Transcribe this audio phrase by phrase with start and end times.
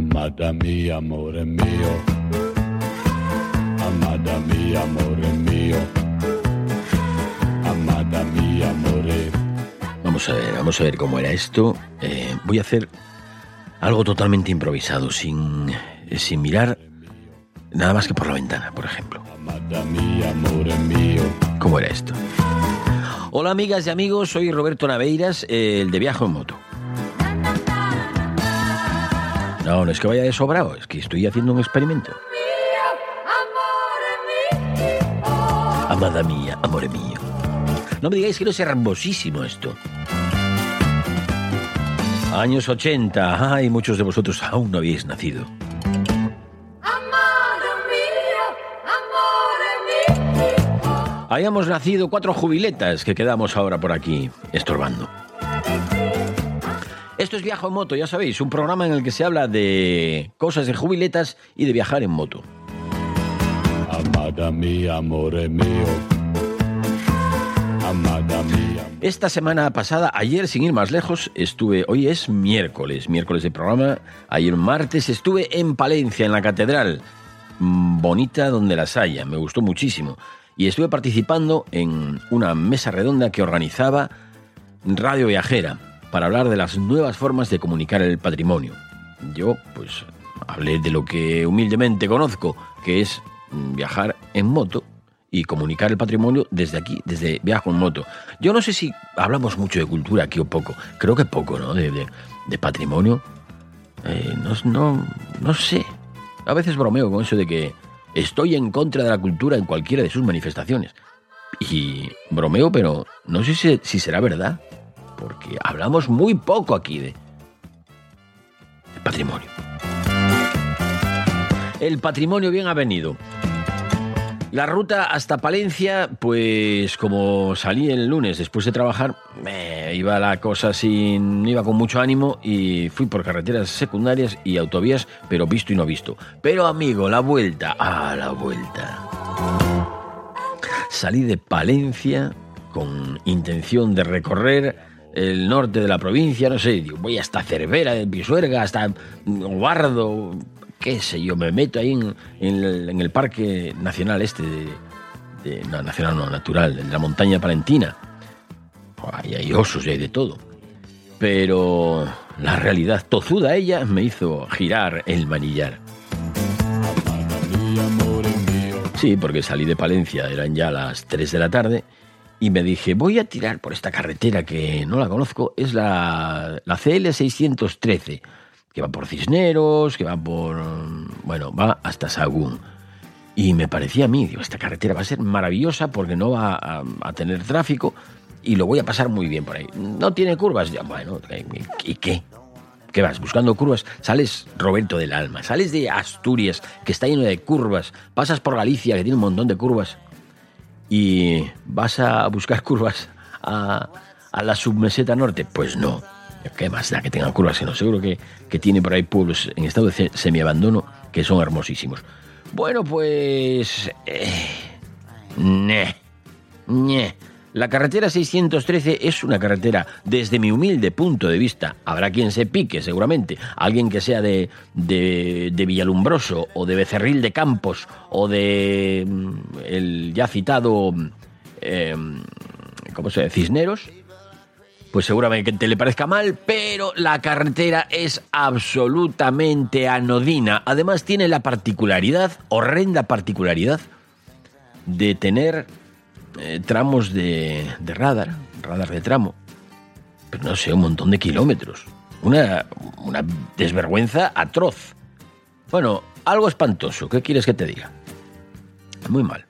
[0.00, 1.90] Amada mía, amore mío.
[3.86, 5.76] Amada mía, amore mío.
[7.66, 9.30] Amada mía, amore.
[10.02, 11.76] Vamos a ver, vamos a ver cómo era esto.
[12.00, 12.88] Eh, voy a hacer
[13.82, 15.70] algo totalmente improvisado, sin,
[16.16, 16.78] sin mirar
[17.70, 19.22] nada más que por la ventana, por ejemplo.
[21.58, 22.14] ¿Cómo era esto?
[23.32, 26.69] Hola amigas y amigos, soy Roberto Naveiras, el de Viajo en Moto.
[29.64, 32.12] No, no es que vaya de sobrado, es que estoy haciendo un experimento.
[35.88, 37.20] Amada mía, amore mío.
[38.00, 39.74] No me digáis que no es hermosísimo esto.
[42.32, 45.44] Años 80, ay, muchos de vosotros aún no habéis nacido.
[51.28, 55.08] Hayamos nacido cuatro jubiletas que quedamos ahora por aquí, estorbando.
[57.20, 60.30] Esto es Viajo en Moto, ya sabéis, un programa en el que se habla de
[60.38, 62.42] cosas de jubiletas y de viajar en moto.
[63.90, 65.84] Amada mía, amore mío.
[67.84, 68.88] Amada mía.
[69.02, 73.98] Esta semana pasada, ayer sin ir más lejos, estuve, hoy es miércoles, miércoles de programa,
[74.30, 77.02] ayer martes estuve en Palencia, en la catedral,
[77.58, 80.16] mm, bonita donde las haya, me gustó muchísimo.
[80.56, 84.08] Y estuve participando en una mesa redonda que organizaba
[84.86, 88.74] Radio Viajera para hablar de las nuevas formas de comunicar el patrimonio.
[89.34, 90.04] Yo, pues,
[90.46, 94.82] hablé de lo que humildemente conozco, que es mm, viajar en moto
[95.30, 98.04] y comunicar el patrimonio desde aquí, desde Viajo en Moto.
[98.40, 101.72] Yo no sé si hablamos mucho de cultura aquí o poco, creo que poco, ¿no?
[101.74, 103.22] De, de- patrimonio.
[104.04, 105.06] Eh, no, no,
[105.40, 105.86] no sé.
[106.46, 107.72] A veces bromeo con eso de que
[108.14, 110.92] estoy en contra de la cultura en cualquiera de sus manifestaciones.
[111.60, 114.60] Y bromeo, pero no sé si, si será verdad,
[115.20, 117.14] porque hablamos muy poco aquí de,
[119.04, 119.48] patrimonio.
[121.78, 123.16] El patrimonio bien avenido.
[124.52, 129.14] La ruta hasta Palencia, pues como salí el lunes después de trabajar,
[129.44, 131.46] me iba la cosa sin.
[131.46, 135.86] iba con mucho ánimo y fui por carreteras secundarias y autovías, pero visto y no
[135.86, 136.16] visto.
[136.42, 139.06] Pero amigo, la vuelta, ah, la vuelta.
[140.90, 142.32] Salí de Palencia
[142.72, 144.76] con intención de recorrer
[145.14, 148.92] el norte de la provincia, no sé, digo, voy hasta Cervera, de Pisuerga, hasta
[149.24, 150.36] Guardo,
[150.78, 151.92] qué sé yo, me meto ahí
[152.40, 154.42] en, el, Parque Nacional este
[155.44, 157.96] de, no, nacional no, natural, de la montaña palentina.
[159.12, 160.36] Ahí hay osos y hay de todo.
[161.18, 162.06] Pero
[162.38, 165.78] la realidad tozuda ella me hizo girar el manillar.
[168.96, 171.84] Sí, porque salí de Palencia, eran ya las 3 de la tarde,
[172.40, 176.60] y me dije, voy a tirar por esta carretera que no la conozco, es la,
[176.64, 178.22] la CL 613,
[178.72, 180.56] que va por Cisneros, que va por...
[181.22, 182.58] bueno, va hasta Sagún.
[183.36, 186.54] Y me parecía a mí, digo, esta carretera va a ser maravillosa porque no va
[186.54, 187.94] a, a tener tráfico
[188.42, 189.66] y lo voy a pasar muy bien por ahí.
[189.74, 191.20] No tiene curvas, ya, bueno,
[191.84, 192.22] ¿y qué?
[192.90, 193.20] ¿Qué vas?
[193.20, 193.84] Buscando curvas.
[194.00, 198.96] Sales Roberto del Alma, sales de Asturias, que está lleno de curvas, pasas por Galicia,
[198.96, 199.98] que tiene un montón de curvas,
[200.90, 203.08] y vas a buscar curvas
[203.40, 203.88] a,
[204.30, 205.46] a la submeseta norte.
[205.50, 206.02] Pues no.
[206.56, 207.58] ¿Qué más da que tengan curvas?
[207.58, 211.40] Que no, seguro que, que tiene por ahí pueblos en estado de semiabandono que son
[211.40, 212.02] hermosísimos.
[212.52, 213.90] Bueno, pues...
[214.06, 214.48] Eh,
[215.36, 215.96] ne,
[216.66, 217.14] ne.
[217.52, 222.46] La carretera 613 es una carretera, desde mi humilde punto de vista, habrá quien se
[222.46, 228.28] pique seguramente, alguien que sea de, de, de Villalumbroso o de Becerril de Campos o
[228.28, 229.32] de mm,
[229.64, 230.94] el ya citado
[231.60, 231.94] eh,
[232.94, 233.30] ¿cómo se llama?
[233.30, 233.90] Cisneros,
[234.92, 240.62] pues seguramente que te le parezca mal, pero la carretera es absolutamente anodina.
[240.66, 243.80] Además tiene la particularidad, horrenda particularidad,
[244.86, 245.66] de tener
[246.38, 249.34] eh, tramos de, de radar, radar de tramo,
[250.30, 251.84] pero no sé, un montón de kilómetros.
[252.22, 252.66] Una,
[252.98, 253.24] una
[253.56, 254.94] desvergüenza atroz.
[255.70, 257.90] Bueno, algo espantoso, ¿qué quieres que te diga?
[259.08, 259.44] Muy mal.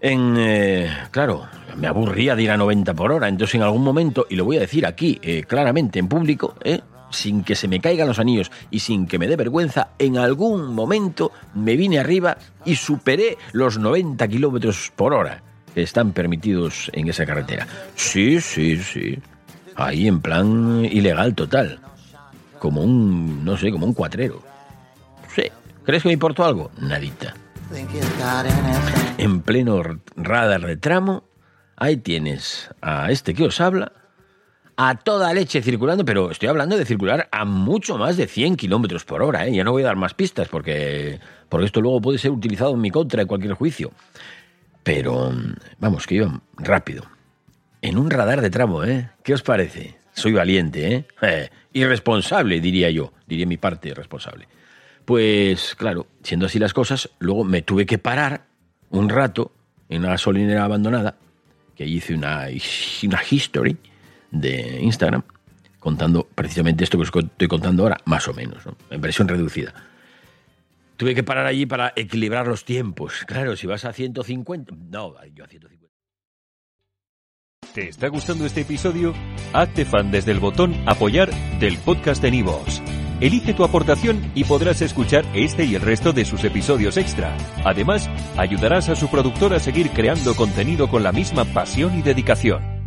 [0.00, 4.26] En, eh, claro, me aburría de ir a 90 por hora, entonces en algún momento,
[4.30, 7.80] y lo voy a decir aquí eh, claramente en público, eh, sin que se me
[7.80, 12.36] caigan los anillos y sin que me dé vergüenza, en algún momento me vine arriba
[12.64, 15.42] y superé los 90 kilómetros por hora
[15.74, 17.66] que están permitidos en esa carretera.
[17.94, 19.18] Sí, sí, sí.
[19.76, 21.80] Ahí en plan ilegal total.
[22.58, 24.42] Como un, no sé, como un cuatrero.
[25.34, 25.44] Sí.
[25.84, 26.70] ¿Crees que me importó algo?
[26.78, 27.34] Nadita.
[29.16, 29.82] En pleno
[30.16, 31.24] radar de tramo,
[31.76, 33.92] ahí tienes a este que os habla,
[34.82, 39.04] a toda leche circulando, pero estoy hablando de circular a mucho más de 100 kilómetros
[39.04, 39.54] por hora, ¿eh?
[39.54, 42.80] Ya no voy a dar más pistas porque, porque esto luego puede ser utilizado en
[42.80, 43.92] mi contra en cualquier juicio.
[44.82, 45.34] Pero,
[45.80, 47.04] vamos, que iba rápido.
[47.82, 49.10] En un radar de tramo, ¿eh?
[49.22, 49.98] ¿Qué os parece?
[50.14, 51.04] Soy valiente, ¿eh?
[51.20, 54.48] eh irresponsable, diría yo, diría mi parte responsable.
[55.04, 58.46] Pues claro, siendo así las cosas, luego me tuve que parar
[58.88, 59.52] un rato
[59.90, 61.16] en una gasolinera abandonada,
[61.76, 62.46] que allí hice una,
[63.02, 63.76] una history
[64.30, 65.22] de Instagram,
[65.78, 68.76] contando precisamente esto que os estoy contando ahora, más o menos, ¿no?
[68.90, 69.74] en versión reducida.
[70.96, 73.24] Tuve que parar allí para equilibrar los tiempos.
[73.26, 74.74] Claro, si vas a 150...
[74.90, 75.80] No, yo a 150.
[77.72, 79.14] ¿Te está gustando este episodio?
[79.52, 81.30] Hazte fan desde el botón Apoyar
[81.60, 82.82] del podcast de Nivos.
[83.20, 87.36] Elige tu aportación y podrás escuchar este y el resto de sus episodios extra.
[87.64, 92.79] Además, ayudarás a su productor a seguir creando contenido con la misma pasión y dedicación.